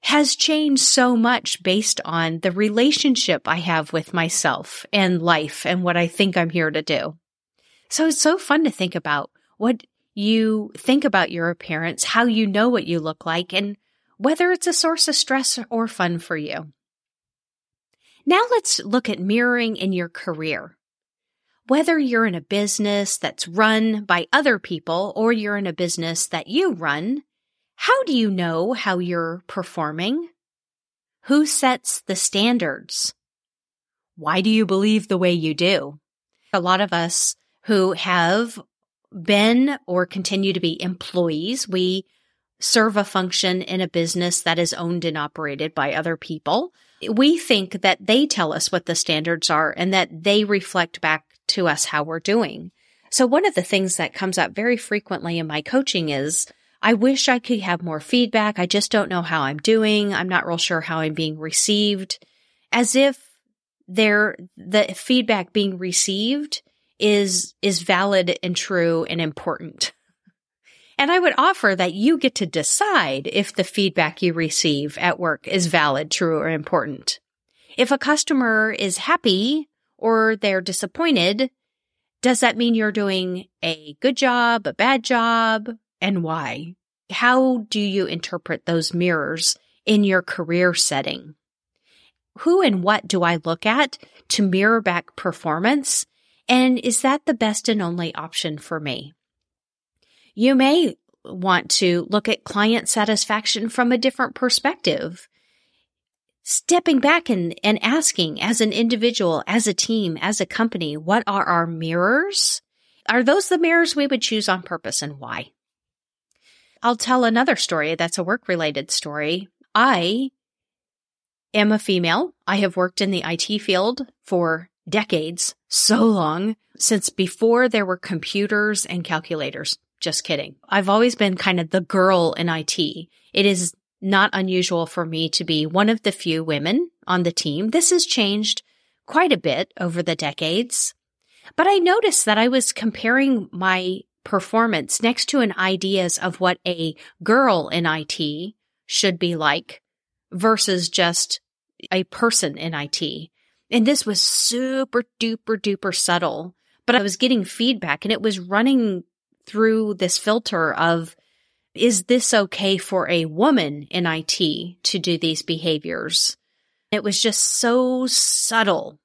has 0.02 0.36
changed 0.36 0.84
so 0.84 1.16
much 1.16 1.63
based 1.63 2.02
on 2.04 2.40
the 2.40 2.52
relationship 2.52 3.48
I 3.48 3.56
have 3.56 3.94
with 3.94 4.13
myself 4.13 4.86
and 4.92 5.22
life 5.22 5.66
and 5.66 5.82
what 5.82 5.96
I 5.96 6.08
think 6.08 6.36
I'm 6.36 6.50
here 6.50 6.70
to 6.70 6.82
do. 6.82 7.18
So 7.90 8.08
it's 8.08 8.22
so 8.22 8.38
fun 8.38 8.66
to 8.66 8.72
think 8.72 8.96
about 8.96 9.32
what 9.58 9.84
you 10.13 10.72
think 10.75 11.06
about 11.06 11.32
your 11.32 11.50
appearance, 11.50 12.04
how 12.04 12.25
you 12.25 12.48
know 12.48 12.70
what 12.70 12.86
you 12.86 13.00
look 13.00 13.25
like, 13.25 13.54
and 13.54 13.78
whether 14.18 14.52
it's 14.52 14.68
a 14.68 14.74
source 14.74 15.08
of 15.08 15.16
stress 15.16 15.58
or 15.70 15.88
fun 15.88 16.20
for 16.20 16.36
you. 16.36 16.68
Now 18.25 18.42
let's 18.52 18.80
look 18.80 19.10
at 19.10 19.20
mirroring 19.20 19.75
in 19.78 19.94
your 19.94 20.10
career. 20.10 20.78
Whether 21.67 21.98
you're 21.98 22.25
in 22.25 22.36
a 22.36 22.41
business 22.41 23.17
that's 23.17 23.48
run 23.48 24.03
by 24.03 24.27
other 24.34 24.60
people 24.60 25.13
or 25.15 25.32
you're 25.32 25.55
in 25.55 25.65
a 25.65 25.74
business 25.74 26.27
that 26.27 26.48
you 26.48 26.74
run, 26.74 27.24
how 27.75 28.03
do 28.03 28.13
you 28.13 28.29
know 28.29 28.74
how 28.74 29.00
you're 29.00 29.43
performing? 29.48 30.27
Who 31.24 31.46
sets 31.46 32.01
the 32.01 32.17
standards? 32.17 33.13
Why 34.17 34.41
do 34.41 34.50
you 34.50 34.65
believe 34.65 35.08
the 35.08 35.17
way 35.17 35.32
you 35.32 35.53
do? 35.53 36.00
A 36.51 36.60
lot 36.60 36.82
of 36.82 36.91
us 36.91 37.38
who 37.63 37.93
have 37.93 38.60
been 39.13 39.77
or 39.88 40.05
continue 40.05 40.51
to 40.51 40.60
be 40.60 40.82
employees, 40.82 41.67
we 41.67 42.05
serve 42.60 42.98
a 42.98 43.05
function 43.05 43.62
in 43.62 43.79
a 43.79 43.88
business 43.88 44.41
that 44.41 44.60
is 44.60 44.74
owned 44.74 45.05
and 45.05 45.17
operated 45.17 45.74
by 45.74 45.93
other 45.93 46.17
people. 46.17 46.74
We 47.10 47.38
think 47.38 47.82
that 47.82 48.05
they 48.05 48.27
tell 48.27 48.51
us 48.51 48.70
what 48.70 48.86
the 48.86 48.96
standards 48.96 49.50
are 49.50 49.74
and 49.75 49.93
that 49.93 50.24
they 50.24 50.43
reflect 50.43 51.00
back 51.00 51.25
to 51.53 51.67
us 51.67 51.86
how 51.86 52.03
we're 52.03 52.19
doing. 52.19 52.72
So 53.10 53.25
one 53.27 53.45
of 53.45 53.55
the 53.55 53.62
things 53.62 53.98
that 53.98 54.13
comes 54.13 54.38
up 54.38 54.53
very 54.53 54.77
frequently 54.77 55.38
in 55.38 55.48
my 55.48 55.62
coaching 55.62 56.10
is 56.10 56.48
I 56.81 56.93
wish 56.95 57.29
I 57.29 57.39
could 57.39 57.62
have 57.62 57.81
more 57.81 58.00
feedback. 58.00 58.60
I 58.60 58.65
just 58.65 58.91
don't 58.91 59.10
know 59.10 59.22
how 59.22 59.41
I'm 59.41 59.60
doing. 59.60 60.13
I'm 60.13 60.27
not 60.27 60.45
real 60.45 60.57
sure 60.57 60.81
how 60.81 61.00
I'm 61.00 61.13
being 61.13 61.39
received. 61.39 62.19
As 62.72 62.95
if 62.95 63.17
there, 63.88 64.36
the 64.57 64.93
feedback 64.95 65.53
being 65.53 65.77
received 65.77 66.62
is, 67.00 67.53
is 67.62 67.83
valid 67.83 68.38
and 68.41 68.55
true 68.55 69.05
and 69.05 69.22
important. 69.22 69.93
And 70.98 71.12
I 71.12 71.19
would 71.19 71.33
offer 71.38 71.75
that 71.75 71.93
you 71.93 72.17
get 72.17 72.36
to 72.36 72.45
decide 72.45 73.29
if 73.31 73.53
the 73.53 73.63
feedback 73.63 74.22
you 74.22 74.33
receive 74.33 74.98
at 74.98 75.19
work 75.19 75.48
is 75.48 75.67
valid, 75.67 76.12
true, 76.12 76.38
or 76.39 76.50
important. 76.50 77.19
If 77.77 77.91
a 77.91 77.98
customer 77.98 78.75
is 78.77 78.98
happy 78.98 79.69
or 80.03 80.36
they're 80.36 80.60
disappointed, 80.60 81.50
does 82.22 82.41
that 82.41 82.57
mean 82.57 82.75
you're 82.75 82.91
doing 82.91 83.45
a 83.63 83.95
good 84.01 84.17
job, 84.17 84.67
a 84.67 84.74
bad 84.74 85.01
job, 85.01 85.69
and 86.01 86.22
why? 86.22 86.75
How 87.10 87.65
do 87.69 87.79
you 87.79 88.05
interpret 88.05 88.65
those 88.65 88.93
mirrors 88.93 89.57
in 89.86 90.03
your 90.03 90.22
career 90.22 90.74
setting? 90.74 91.36
Who 92.39 92.62
and 92.62 92.83
what 92.83 93.07
do 93.07 93.24
I 93.24 93.39
look 93.45 93.65
at 93.65 93.98
to 94.29 94.43
mirror 94.45 94.81
back 94.81 95.15
performance? 95.15 96.05
And 96.50 96.77
is 96.79 97.01
that 97.01 97.25
the 97.25 97.33
best 97.33 97.69
and 97.69 97.81
only 97.81 98.13
option 98.13 98.57
for 98.57 98.81
me? 98.81 99.13
You 100.36 100.53
may 100.53 100.98
want 101.24 101.69
to 101.72 102.07
look 102.10 102.27
at 102.27 102.43
client 102.43 102.89
satisfaction 102.89 103.69
from 103.69 103.93
a 103.93 103.98
different 103.98 104.36
perspective. 104.36 105.29
Stepping 106.46 107.00
back 107.00 107.30
and, 107.30 107.58
and 107.64 107.82
asking 107.82 108.42
as 108.42 108.60
an 108.60 108.74
individual, 108.74 109.44
as 109.48 109.66
a 109.66 109.74
team, 109.74 110.18
as 110.22 110.42
a 110.42 110.46
company, 110.46 110.98
what 110.98 111.24
are 111.26 111.46
our 111.46 111.66
mirrors? 111.66 112.62
Are 113.08 113.24
those 113.24 113.48
the 113.48 113.58
mirrors 113.58 113.96
we 113.96 114.08
would 114.08 114.22
choose 114.22 114.50
on 114.50 114.62
purpose 114.62 115.02
and 115.02 115.20
why? 115.20 115.52
I'll 116.82 116.98
tell 116.98 117.24
another 117.24 117.56
story 117.56 117.96
that's 117.96 118.18
a 118.18 118.26
work 118.26 118.50
related 118.50 118.92
story. 118.92 119.48
I 119.74 120.32
am 121.54 121.72
a 121.72 121.80
female. 121.80 122.34
I 122.46 122.58
have 122.58 122.76
worked 122.76 123.00
in 123.00 123.12
the 123.12 123.24
IT 123.26 123.60
field 123.62 124.06
for 124.26 124.70
decades, 124.88 125.56
so 125.70 126.04
long, 126.04 126.58
since 126.78 127.10
before 127.10 127.70
there 127.70 127.86
were 127.86 127.96
computers 127.96 128.86
and 128.86 129.06
calculators. 129.06 129.78
Just 130.02 130.26
kidding. 130.26 130.56
I've 130.68 130.90
always 130.90 131.16
been 131.16 131.38
kind 131.38 131.62
of 131.62 131.70
the 131.70 131.80
girl 131.80 132.34
in 132.34 132.50
IT. 132.50 132.78
It 132.78 133.46
is 133.46 133.74
not 134.03 134.29
unusual 134.33 134.86
for 134.86 135.05
me 135.05 135.29
to 135.29 135.43
be 135.43 135.65
one 135.65 135.89
of 135.89 136.03
the 136.03 136.12
few 136.12 136.43
women 136.43 136.91
on 137.07 137.24
the 137.24 137.31
team. 137.31 137.69
This 137.69 137.89
has 137.89 138.05
changed 138.05 138.62
quite 139.05 139.31
a 139.31 139.38
bit 139.38 139.74
over 139.79 140.03
the 140.03 140.15
decades. 140.15 140.93
But 141.55 141.67
I 141.67 141.77
noticed 141.77 142.25
that 142.25 142.38
I 142.38 142.48
was 142.48 142.72
comparing 142.72 143.50
my 143.51 144.01
performance 144.24 145.01
next 145.01 145.27
to 145.27 145.41
an 145.41 145.53
ideas 145.57 146.17
of 146.17 146.39
what 146.39 146.60
a 146.67 146.95
girl 147.24 147.69
in 147.69 147.86
IT 147.86 148.53
should 148.86 149.19
be 149.19 149.36
like 149.36 149.81
versus 150.31 150.89
just 150.89 151.41
a 151.91 152.03
person 152.05 152.57
in 152.57 152.74
IT. 152.74 153.29
And 153.69 153.86
this 153.86 154.05
was 154.05 154.22
super 154.22 155.03
duper 155.19 155.57
duper 155.60 155.95
subtle, 155.95 156.55
but 156.86 156.95
I 156.95 157.01
was 157.01 157.17
getting 157.17 157.43
feedback 157.43 158.05
and 158.05 158.12
it 158.12 158.22
was 158.22 158.39
running 158.39 159.03
through 159.45 159.95
this 159.95 160.17
filter 160.17 160.74
of, 160.74 161.15
is 161.74 162.03
this 162.03 162.34
okay 162.34 162.77
for 162.77 163.10
a 163.10 163.25
woman 163.25 163.84
in 163.89 164.06
IT 164.06 164.84
to 164.84 165.00
do 165.00 165.18
these 165.18 165.42
behaviors? 165.42 166.38
It 166.92 167.03
was 167.03 167.22
just 167.22 167.42
so 167.42 168.06
subtle. 168.08 169.00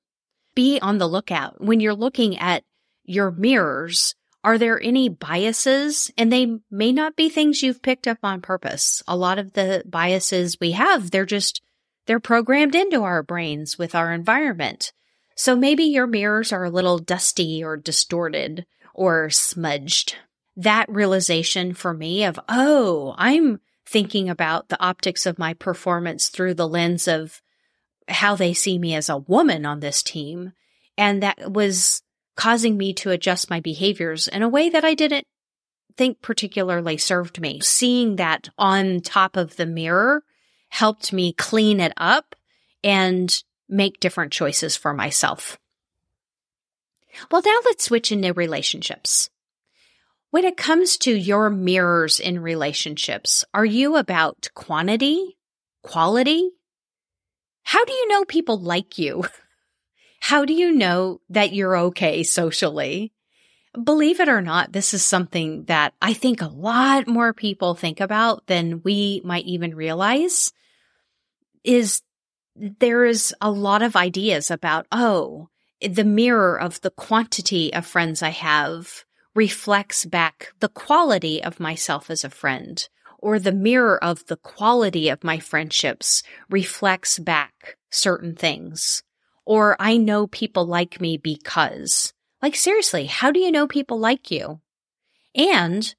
Be 0.54 0.78
on 0.80 0.98
the 0.98 1.08
lookout 1.08 1.60
when 1.60 1.80
you're 1.80 1.94
looking 1.94 2.38
at 2.38 2.64
your 3.04 3.30
mirrors 3.30 4.14
are 4.44 4.58
there 4.58 4.80
any 4.80 5.08
biases? 5.08 6.10
And 6.16 6.32
they 6.32 6.58
may 6.70 6.92
not 6.92 7.16
be 7.16 7.28
things 7.28 7.62
you've 7.62 7.82
picked 7.82 8.06
up 8.06 8.18
on 8.22 8.40
purpose. 8.40 9.02
A 9.08 9.16
lot 9.16 9.38
of 9.38 9.52
the 9.52 9.82
biases 9.86 10.56
we 10.60 10.72
have, 10.72 11.10
they're 11.10 11.26
just, 11.26 11.60
they're 12.06 12.20
programmed 12.20 12.74
into 12.74 13.02
our 13.02 13.22
brains 13.22 13.78
with 13.78 13.94
our 13.94 14.12
environment. 14.12 14.92
So 15.34 15.56
maybe 15.56 15.84
your 15.84 16.06
mirrors 16.06 16.52
are 16.52 16.64
a 16.64 16.70
little 16.70 16.98
dusty 16.98 17.62
or 17.62 17.76
distorted 17.76 18.64
or 18.94 19.28
smudged. 19.30 20.16
That 20.58 20.88
realization 20.88 21.72
for 21.72 21.94
me 21.94 22.24
of, 22.24 22.38
oh, 22.48 23.14
I'm 23.16 23.60
thinking 23.86 24.28
about 24.28 24.68
the 24.68 24.82
optics 24.82 25.24
of 25.24 25.38
my 25.38 25.54
performance 25.54 26.28
through 26.28 26.54
the 26.54 26.68
lens 26.68 27.08
of 27.08 27.40
how 28.08 28.34
they 28.34 28.52
see 28.52 28.78
me 28.78 28.94
as 28.94 29.08
a 29.08 29.18
woman 29.18 29.64
on 29.64 29.80
this 29.80 30.02
team. 30.02 30.52
And 30.96 31.22
that 31.22 31.52
was 31.52 32.02
causing 32.36 32.76
me 32.76 32.92
to 32.94 33.10
adjust 33.10 33.50
my 33.50 33.60
behaviors 33.60 34.28
in 34.28 34.42
a 34.42 34.48
way 34.48 34.68
that 34.68 34.84
I 34.84 34.94
didn't 34.94 35.24
think 35.96 36.20
particularly 36.22 36.96
served 36.96 37.40
me. 37.40 37.60
Seeing 37.60 38.16
that 38.16 38.48
on 38.58 39.00
top 39.00 39.36
of 39.36 39.56
the 39.56 39.66
mirror 39.66 40.22
helped 40.68 41.12
me 41.12 41.32
clean 41.32 41.80
it 41.80 41.92
up 41.96 42.34
and 42.82 43.42
make 43.68 44.00
different 44.00 44.32
choices 44.32 44.76
for 44.76 44.92
myself. 44.92 45.58
Well, 47.30 47.42
now 47.44 47.58
let's 47.64 47.84
switch 47.84 48.12
into 48.12 48.32
relationships. 48.32 49.30
When 50.30 50.44
it 50.44 50.58
comes 50.58 50.98
to 50.98 51.14
your 51.14 51.48
mirrors 51.48 52.20
in 52.20 52.40
relationships, 52.40 53.46
are 53.54 53.64
you 53.64 53.96
about 53.96 54.48
quantity, 54.54 55.38
quality? 55.82 56.50
How 57.62 57.82
do 57.86 57.94
you 57.94 58.08
know 58.08 58.26
people 58.26 58.60
like 58.60 58.98
you? 58.98 59.24
How 60.20 60.44
do 60.44 60.52
you 60.52 60.72
know 60.72 61.22
that 61.30 61.54
you're 61.54 61.78
okay 61.78 62.22
socially? 62.24 63.14
Believe 63.82 64.20
it 64.20 64.28
or 64.28 64.42
not, 64.42 64.72
this 64.72 64.92
is 64.92 65.02
something 65.02 65.64
that 65.64 65.94
I 66.02 66.12
think 66.12 66.42
a 66.42 66.48
lot 66.48 67.06
more 67.06 67.32
people 67.32 67.74
think 67.74 67.98
about 67.98 68.46
than 68.48 68.82
we 68.84 69.22
might 69.24 69.46
even 69.46 69.74
realize 69.74 70.52
is 71.64 72.02
there 72.54 73.06
is 73.06 73.34
a 73.40 73.50
lot 73.50 73.80
of 73.80 73.96
ideas 73.96 74.50
about, 74.50 74.86
oh, 74.92 75.48
the 75.80 76.04
mirror 76.04 76.60
of 76.60 76.82
the 76.82 76.90
quantity 76.90 77.72
of 77.72 77.86
friends 77.86 78.22
I 78.22 78.30
have 78.30 79.04
reflects 79.34 80.04
back 80.04 80.52
the 80.60 80.68
quality 80.68 81.42
of 81.42 81.60
myself 81.60 82.10
as 82.10 82.24
a 82.24 82.30
friend, 82.30 82.88
or 83.18 83.38
the 83.38 83.52
mirror 83.52 84.02
of 84.02 84.26
the 84.26 84.36
quality 84.36 85.08
of 85.08 85.24
my 85.24 85.38
friendships 85.38 86.22
reflects 86.48 87.18
back 87.18 87.76
certain 87.90 88.34
things 88.34 89.02
or 89.48 89.76
I 89.80 89.96
know 89.96 90.26
people 90.26 90.66
like 90.66 91.00
me 91.00 91.16
because. 91.16 92.12
Like, 92.42 92.54
seriously, 92.54 93.06
how 93.06 93.30
do 93.30 93.40
you 93.40 93.50
know 93.50 93.66
people 93.66 93.98
like 93.98 94.30
you? 94.30 94.60
And 95.34 95.94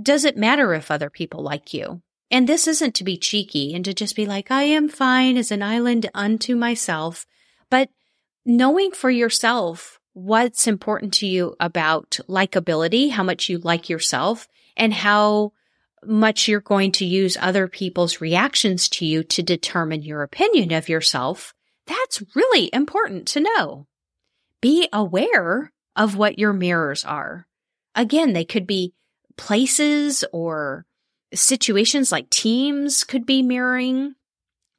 does 0.00 0.24
it 0.24 0.36
matter 0.36 0.72
if 0.72 0.88
other 0.88 1.10
people 1.10 1.42
like 1.42 1.74
you? 1.74 2.00
And 2.30 2.48
this 2.48 2.68
isn't 2.68 2.94
to 2.94 3.02
be 3.02 3.16
cheeky 3.16 3.74
and 3.74 3.84
to 3.84 3.92
just 3.92 4.14
be 4.14 4.24
like, 4.24 4.52
I 4.52 4.62
am 4.62 4.88
fine 4.88 5.36
as 5.36 5.50
an 5.50 5.64
island 5.64 6.08
unto 6.14 6.54
myself, 6.54 7.26
but 7.70 7.88
knowing 8.46 8.92
for 8.92 9.10
yourself 9.10 9.97
what's 10.18 10.66
important 10.66 11.14
to 11.14 11.26
you 11.26 11.54
about 11.60 12.18
likability, 12.28 13.10
how 13.10 13.22
much 13.22 13.48
you 13.48 13.58
like 13.58 13.88
yourself 13.88 14.48
and 14.76 14.92
how 14.92 15.52
much 16.04 16.48
you're 16.48 16.60
going 16.60 16.90
to 16.90 17.04
use 17.04 17.36
other 17.40 17.68
people's 17.68 18.20
reactions 18.20 18.88
to 18.88 19.06
you 19.06 19.22
to 19.22 19.42
determine 19.42 20.02
your 20.02 20.22
opinion 20.22 20.72
of 20.72 20.88
yourself. 20.88 21.54
That's 21.86 22.22
really 22.34 22.68
important 22.72 23.28
to 23.28 23.40
know. 23.40 23.86
Be 24.60 24.88
aware 24.92 25.72
of 25.94 26.16
what 26.16 26.38
your 26.38 26.52
mirrors 26.52 27.04
are. 27.04 27.46
Again, 27.94 28.32
they 28.32 28.44
could 28.44 28.66
be 28.66 28.94
places 29.36 30.24
or 30.32 30.84
situations 31.32 32.10
like 32.10 32.28
teams 32.28 33.04
could 33.04 33.24
be 33.24 33.42
mirroring, 33.42 34.14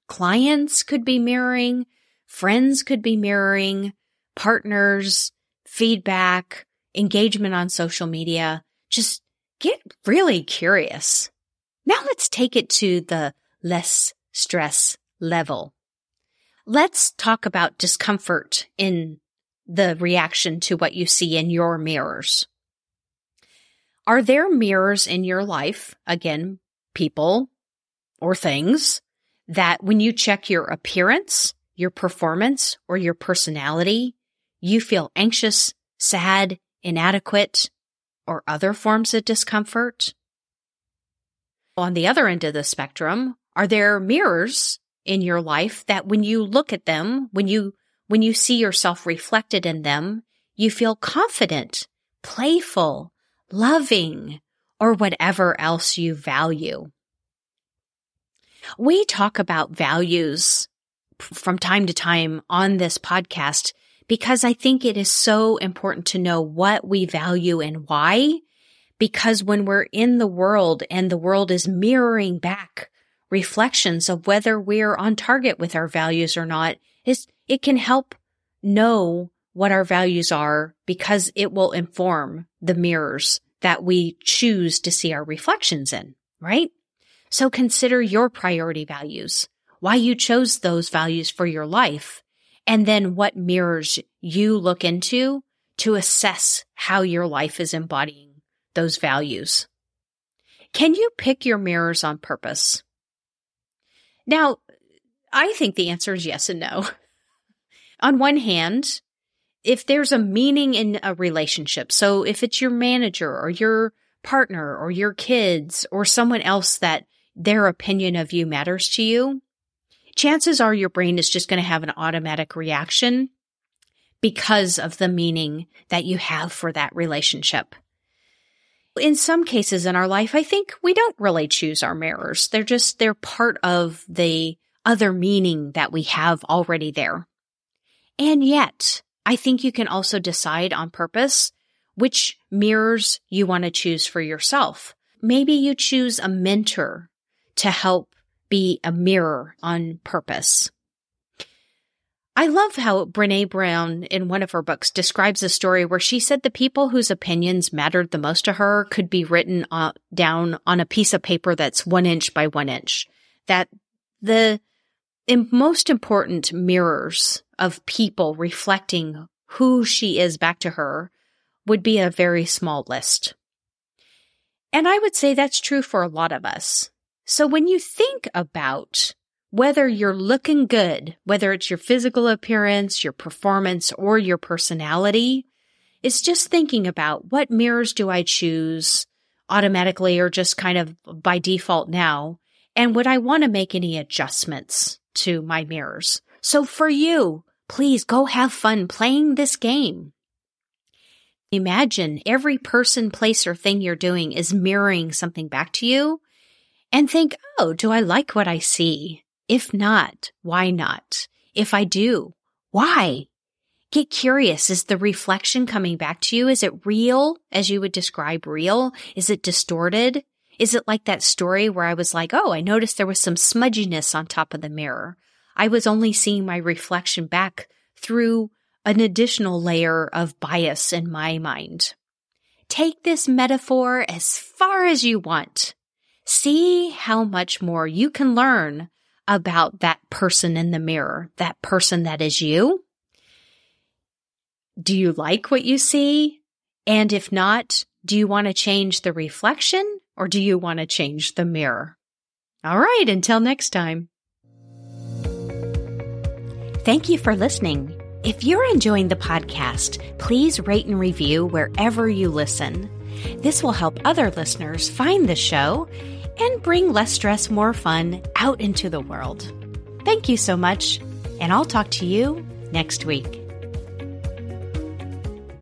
clients 0.08 0.84
could 0.84 1.05
be 1.05 1.17
mirroring, 1.17 1.86
friends 2.25 2.84
could 2.84 3.01
be 3.01 3.15
mirroring, 3.15 3.93
partners, 4.36 5.31
feedback, 5.65 6.65
engagement 6.95 7.53
on 7.53 7.69
social 7.69 8.07
media. 8.07 8.63
Just 8.89 9.21
get 9.59 9.81
really 10.05 10.43
curious. 10.43 11.29
Now 11.86 12.00
let's 12.05 12.29
take 12.29 12.55
it 12.55 12.69
to 12.69 13.01
the 13.01 13.33
less 13.63 14.13
stress 14.31 14.98
level. 15.19 15.74
Let's 16.65 17.12
talk 17.12 17.45
about 17.45 17.77
discomfort 17.77 18.67
in 18.77 19.19
the 19.67 19.95
reaction 20.00 20.59
to 20.62 20.77
what 20.77 20.93
you 20.93 21.05
see 21.05 21.38
in 21.38 21.50
your 21.50 21.77
mirrors. 21.77 22.48
Are 24.07 24.21
there 24.21 24.50
mirrors 24.50 25.05
in 25.05 25.24
your 25.24 25.43
life, 25.43 25.93
again, 26.07 26.59
people 26.95 27.50
or 28.19 28.36
things, 28.36 29.01
that 29.48 29.83
when 29.83 30.00
you 30.00 30.13
check 30.13 30.50
your 30.50 30.65
appearance, 30.65 31.53
your 31.75 31.89
performance, 31.89 32.77
or 32.88 32.98
your 32.98 33.13
personality, 33.13 34.15
you 34.61 34.81
feel 34.81 35.11
anxious, 35.15 35.73
sad, 35.97 36.59
inadequate, 36.83 37.69
or 38.27 38.43
other 38.47 38.73
forms 38.73 39.13
of 39.13 39.25
discomfort? 39.25 40.13
On 41.77 41.93
the 41.93 42.07
other 42.07 42.27
end 42.27 42.43
of 42.43 42.53
the 42.53 42.63
spectrum, 42.63 43.35
are 43.55 43.67
there 43.67 43.99
mirrors 43.99 44.79
in 45.05 45.21
your 45.21 45.41
life 45.41 45.85
that 45.87 46.05
when 46.05 46.23
you 46.23 46.43
look 46.43 46.73
at 46.73 46.85
them, 46.85 47.29
when 47.31 47.47
you 47.47 47.73
when 48.07 48.21
you 48.21 48.33
see 48.33 48.57
yourself 48.57 49.05
reflected 49.05 49.65
in 49.65 49.83
them, 49.83 50.23
you 50.55 50.71
feel 50.71 50.95
confident, 50.95 51.87
playful, 52.23 53.11
loving, 53.51 54.41
or 54.79 54.93
whatever 54.93 55.59
else 55.59 55.97
you 55.97 56.15
value. 56.15 56.91
We 58.77 59.05
talk 59.05 59.39
about 59.39 59.71
values 59.71 60.67
from 61.19 61.59
time 61.59 61.85
to 61.85 61.93
time 61.93 62.41
on 62.49 62.77
this 62.77 62.97
podcast 62.97 63.73
because 64.09 64.43
I 64.43 64.53
think 64.53 64.83
it 64.83 64.97
is 64.97 65.09
so 65.09 65.57
important 65.57 66.07
to 66.07 66.19
know 66.19 66.41
what 66.41 66.85
we 66.85 67.05
value 67.05 67.61
and 67.61 67.87
why. 67.87 68.39
Because 68.97 69.41
when 69.41 69.63
we're 69.63 69.83
in 69.83 70.17
the 70.17 70.27
world 70.27 70.83
and 70.91 71.09
the 71.09 71.17
world 71.17 71.51
is 71.51 71.67
mirroring 71.67 72.39
back 72.39 72.89
reflections 73.29 74.09
of 74.09 74.27
whether 74.27 74.59
we're 74.59 74.95
on 74.95 75.15
target 75.15 75.59
with 75.59 75.75
our 75.75 75.87
values 75.87 76.35
or 76.35 76.45
not, 76.45 76.75
is 77.05 77.27
it 77.47 77.61
can 77.61 77.77
help 77.77 78.15
know 78.63 79.29
what 79.53 79.71
our 79.71 79.83
values 79.83 80.31
are 80.31 80.73
because 80.87 81.31
it 81.35 81.53
will 81.53 81.71
inform 81.71 82.47
the 82.61 82.75
mirrors 82.75 83.39
that 83.61 83.83
we 83.83 84.17
choose 84.23 84.79
to 84.79 84.91
see 84.91 85.13
our 85.13 85.23
reflections 85.23 85.93
in, 85.93 86.15
right? 86.41 86.71
So 87.29 87.49
consider 87.51 88.01
your 88.01 88.29
priority 88.29 88.85
values, 88.85 89.47
why 89.79 89.95
you 89.95 90.15
chose 90.15 90.59
those 90.59 90.89
values 90.89 91.29
for 91.29 91.45
your 91.45 91.67
life, 91.67 92.23
and 92.69 92.85
then 92.85 93.15
what 93.15 93.35
mirrors 93.35 93.97
you 94.21 94.55
look 94.55 94.85
into 94.85 95.43
to 95.79 95.96
assess 95.96 96.65
how 96.75 97.01
your 97.01 97.25
life 97.25 97.59
is 97.59 97.74
embodying 97.74 98.44
those 98.75 98.98
values. 98.98 99.67
Can 100.72 100.94
you 100.94 101.09
pick 101.17 101.48
your 101.48 101.57
mirrors 101.57 102.03
on 102.03 102.20
purpose? 102.20 102.83
Now, 104.27 104.57
I 105.33 105.53
think 105.53 105.75
the 105.75 105.89
answer 105.89 106.13
is 106.13 106.27
yes 106.27 106.48
and 106.48 106.59
no. 106.59 106.87
On 108.01 108.20
one 108.20 108.37
hand, 108.37 109.01
if 109.63 109.87
there's 109.87 110.11
a 110.11 110.20
meaning 110.20 110.75
in 110.75 111.00
a 111.01 111.15
relationship, 111.15 111.91
so 111.91 112.22
if 112.22 112.44
it's 112.44 112.61
your 112.61 112.70
manager 112.70 113.35
or 113.35 113.50
your 113.50 113.94
partner 114.24 114.77
or 114.77 114.91
your 114.91 115.15
kids 115.15 115.87
or 115.91 116.05
someone 116.05 116.41
else 116.41 116.77
that 116.77 117.05
their 117.35 117.65
opinion 117.65 118.15
of 118.15 118.31
you 118.31 118.46
matters 118.46 118.89
to 118.89 119.01
you, 119.01 119.41
chances 120.20 120.60
are 120.60 120.74
your 120.74 120.90
brain 120.90 121.18
is 121.18 121.29
just 121.29 121.48
going 121.48 121.62
to 121.62 121.68
have 121.68 121.82
an 121.82 121.94
automatic 121.96 122.58
reaction 122.58 123.29
because 124.20 124.77
of 124.77 124.98
the 124.98 125.08
meaning 125.08 125.66
that 125.88 126.03
you 126.03 126.18
have 126.18 126.51
for 126.51 126.74
that 126.74 126.94
relationship. 126.94 127.74
In 129.00 129.16
some 129.16 129.46
cases 129.46 129.86
in 129.86 129.96
our 129.96 130.10
life, 130.10 130.36
I 130.36 130.44
think 130.44 130.74
we 130.84 130.94
don't 130.94 131.16
really 131.20 131.48
choose 131.48 131.84
our 131.84 131.96
mirrors. 131.96 132.50
They're 132.50 132.64
just, 132.64 133.00
they're 133.00 133.14
part 133.14 133.60
of 133.64 134.03
the 134.10 134.58
other 134.84 135.14
meaning 135.14 135.72
that 135.72 135.94
we 135.94 136.03
have 136.03 136.44
already 136.44 136.92
there. 136.92 137.25
And 138.18 138.44
yet, 138.44 139.01
I 139.25 139.38
think 139.38 139.64
you 139.64 139.72
can 139.72 139.88
also 139.88 140.20
decide 140.20 140.74
on 140.74 140.90
purpose 140.90 141.53
which 141.96 142.38
mirrors 142.51 143.22
you 143.29 143.46
want 143.46 143.64
to 143.64 143.72
choose 143.72 144.05
for 144.05 144.20
yourself. 144.20 144.96
Maybe 145.22 145.53
you 145.53 145.75
choose 145.75 146.20
a 146.20 146.27
mentor 146.27 147.10
to 147.58 147.72
help 147.72 148.16
be 148.50 148.79
a 148.83 148.92
mirror 148.92 149.55
on 149.62 150.00
purpose. 150.03 150.72
I 152.35 152.48
love 152.48 152.75
how 152.75 153.03
Brene 153.05 153.50
Brown 153.50 154.03
in 154.03 154.29
one 154.29 154.44
of 154.44 154.51
her 154.51 154.62
books 154.62 154.92
describes 154.92 155.44
a 155.44 155.50
story 155.50 155.83
where 155.83 156.00
she 156.00 156.22
said 156.22 156.42
the 156.42 156.50
people 156.50 156.88
whose 156.90 157.12
opinions 157.12 157.74
mattered 157.74 158.12
the 158.12 158.18
most 158.18 158.46
to 158.46 158.53
her 158.53 158.88
could 158.90 159.09
be 159.09 159.25
written 159.25 159.66
uh, 159.72 159.92
down 160.14 160.57
on 160.66 160.79
a 160.79 160.85
piece 160.85 161.14
of 161.14 161.22
paper 161.22 161.53
that's 161.53 161.85
one 161.85 162.05
inch 162.05 162.33
by 162.33 162.48
one 162.48 162.70
inch. 162.70 163.07
That 163.48 163.68
the 164.22 164.62
most 165.29 165.90
important 165.90 166.53
mirrors 166.53 167.44
of 167.57 167.85
people 167.85 168.35
reflecting 168.35 169.27
who 169.48 169.83
she 169.83 170.20
is 170.20 170.38
back 170.38 170.59
to 170.59 170.72
her 170.72 171.12
would 171.66 171.83
be 171.83 172.00
a 172.00 172.09
very 172.09 172.46
small 172.46 172.85
list. 172.88 173.33
And 174.72 174.88
I 174.88 174.98
would 175.00 175.16
say 175.16 175.33
that's 175.33 175.59
true 175.59 175.81
for 175.81 176.03
a 176.03 176.07
lot 176.07 176.31
of 176.31 176.46
us. 176.46 176.90
So 177.29 177.46
when 177.46 177.68
you 177.68 177.77
think 177.79 178.27
about 178.33 179.13
whether 179.51 179.87
you're 179.87 180.15
looking 180.15 180.65
good, 180.68 181.15
whether 181.24 181.53
it's 181.53 181.70
your 181.70 181.77
physical 181.77 182.27
appearance, 182.27 183.03
your 183.03 183.13
performance, 183.13 183.92
or 183.94 184.18
your 184.18 184.37
personality, 184.37 185.46
it's 186.01 186.22
just 186.22 186.48
thinking 186.48 186.87
about 186.87 187.31
what 187.31 187.51
mirrors 187.51 187.94
do 187.94 188.09
I 188.09 188.24
choose 188.24 189.05
automatically 189.50 190.20
or 190.20 190.29
just 190.29 190.57
kind 190.57 190.77
of 190.77 190.96
by 191.05 191.39
default 191.39 191.87
now? 191.87 192.39
And 192.75 192.96
would 192.96 193.07
I 193.07 193.20
want 193.20 193.44
to 193.44 193.50
make 193.50 193.75
any 193.75 193.98
adjustments 193.98 195.00
to 195.15 195.42
my 195.42 195.65
mirrors? 195.65 196.22
So 196.42 196.65
for 196.65 196.89
you, 196.89 197.44
Please 197.70 198.03
go 198.03 198.25
have 198.25 198.51
fun 198.51 198.87
playing 198.87 199.35
this 199.35 199.55
game. 199.55 200.11
Imagine 201.51 202.20
every 202.25 202.57
person, 202.57 203.11
place, 203.11 203.48
or 203.48 203.55
thing 203.55 203.79
you're 203.79 203.96
doing 203.96 204.33
is 204.33 204.53
mirroring 204.53 205.13
something 205.13 205.48
back 205.48 205.72
to 205.74 205.85
you 205.85 206.20
and 206.91 207.09
think, 207.09 207.35
oh, 207.57 207.73
do 207.73 207.91
I 207.91 207.99
like 207.99 208.35
what 208.35 208.47
I 208.47 208.59
see? 208.59 209.23
If 209.47 209.73
not, 209.73 210.31
why 210.41 210.71
not? 210.71 211.27
If 211.53 211.73
I 211.73 211.83
do, 211.83 212.33
why? 212.71 213.27
Get 213.91 214.11
curious. 214.11 214.69
Is 214.69 214.83
the 214.83 214.97
reflection 214.97 215.65
coming 215.65 215.97
back 215.97 216.21
to 216.21 216.35
you? 216.35 216.47
Is 216.47 216.61
it 216.61 216.85
real 216.85 217.37
as 217.51 217.69
you 217.69 217.81
would 217.81 217.91
describe 217.91 218.45
real? 218.45 218.91
Is 219.15 219.29
it 219.29 219.41
distorted? 219.41 220.23
Is 220.59 220.75
it 220.75 220.87
like 220.87 221.05
that 221.05 221.23
story 221.23 221.69
where 221.69 221.85
I 221.85 221.95
was 221.95 222.13
like, 222.13 222.33
oh, 222.33 222.51
I 222.51 222.61
noticed 222.61 222.97
there 222.97 223.07
was 223.07 223.19
some 223.19 223.35
smudginess 223.35 224.13
on 224.13 224.27
top 224.27 224.53
of 224.53 224.61
the 224.61 224.69
mirror? 224.69 225.17
I 225.55 225.69
was 225.69 225.87
only 225.87 226.13
seeing 226.13 226.45
my 226.45 226.57
reflection 226.57 227.25
back 227.25 227.67
through 227.97 228.51
an 228.85 228.99
additional 228.99 229.61
layer 229.61 230.07
of 230.07 230.39
bias 230.39 230.93
in 230.93 231.09
my 231.09 231.37
mind. 231.37 231.95
Take 232.67 233.03
this 233.03 233.27
metaphor 233.27 234.05
as 234.07 234.37
far 234.37 234.85
as 234.85 235.03
you 235.03 235.19
want. 235.19 235.73
See 236.31 236.92
how 236.92 237.24
much 237.24 237.59
more 237.59 237.87
you 237.87 238.11
can 238.11 238.35
learn 238.35 238.92
about 239.27 239.79
that 239.79 239.98
person 240.11 240.57
in 240.57 240.70
the 240.70 240.77
mirror, 240.77 241.31
that 241.37 241.59
person 241.63 242.03
that 242.03 242.22
is 242.22 242.39
you. 242.39 242.83
Do 244.79 244.96
you 244.96 245.11
like 245.11 245.50
what 245.50 245.65
you 245.65 245.79
see? 245.79 246.42
And 246.85 247.11
if 247.11 247.31
not, 247.31 247.83
do 248.05 248.15
you 248.15 248.27
want 248.27 248.46
to 248.46 248.53
change 248.53 249.01
the 249.01 249.11
reflection 249.11 249.83
or 250.15 250.27
do 250.27 250.39
you 250.39 250.59
want 250.59 250.77
to 250.77 250.85
change 250.85 251.33
the 251.33 251.46
mirror? 251.46 251.98
All 252.63 252.77
right, 252.77 253.05
until 253.07 253.39
next 253.39 253.72
time. 253.72 254.09
Thank 256.85 257.09
you 257.09 257.18
for 257.18 257.35
listening. 257.35 258.00
If 258.24 258.44
you're 258.44 258.70
enjoying 258.70 259.07
the 259.07 259.15
podcast, 259.15 260.20
please 260.20 260.59
rate 260.59 260.85
and 260.85 261.00
review 261.00 261.48
wherever 261.48 262.07
you 262.07 262.29
listen. 262.29 262.87
This 263.39 263.63
will 263.63 263.72
help 263.72 264.00
other 264.05 264.29
listeners 264.31 264.89
find 264.89 265.27
the 265.27 265.35
show 265.35 265.89
and 266.39 266.61
bring 266.61 266.93
less 266.93 267.11
stress, 267.11 267.49
more 267.49 267.73
fun 267.73 268.21
out 268.35 268.61
into 268.61 268.89
the 268.89 268.99
world. 268.99 269.51
Thank 270.05 270.29
you 270.29 270.37
so 270.37 270.55
much, 270.57 270.99
and 271.39 271.51
I'll 271.53 271.65
talk 271.65 271.89
to 271.91 272.05
you 272.05 272.45
next 272.71 273.05
week. 273.05 273.38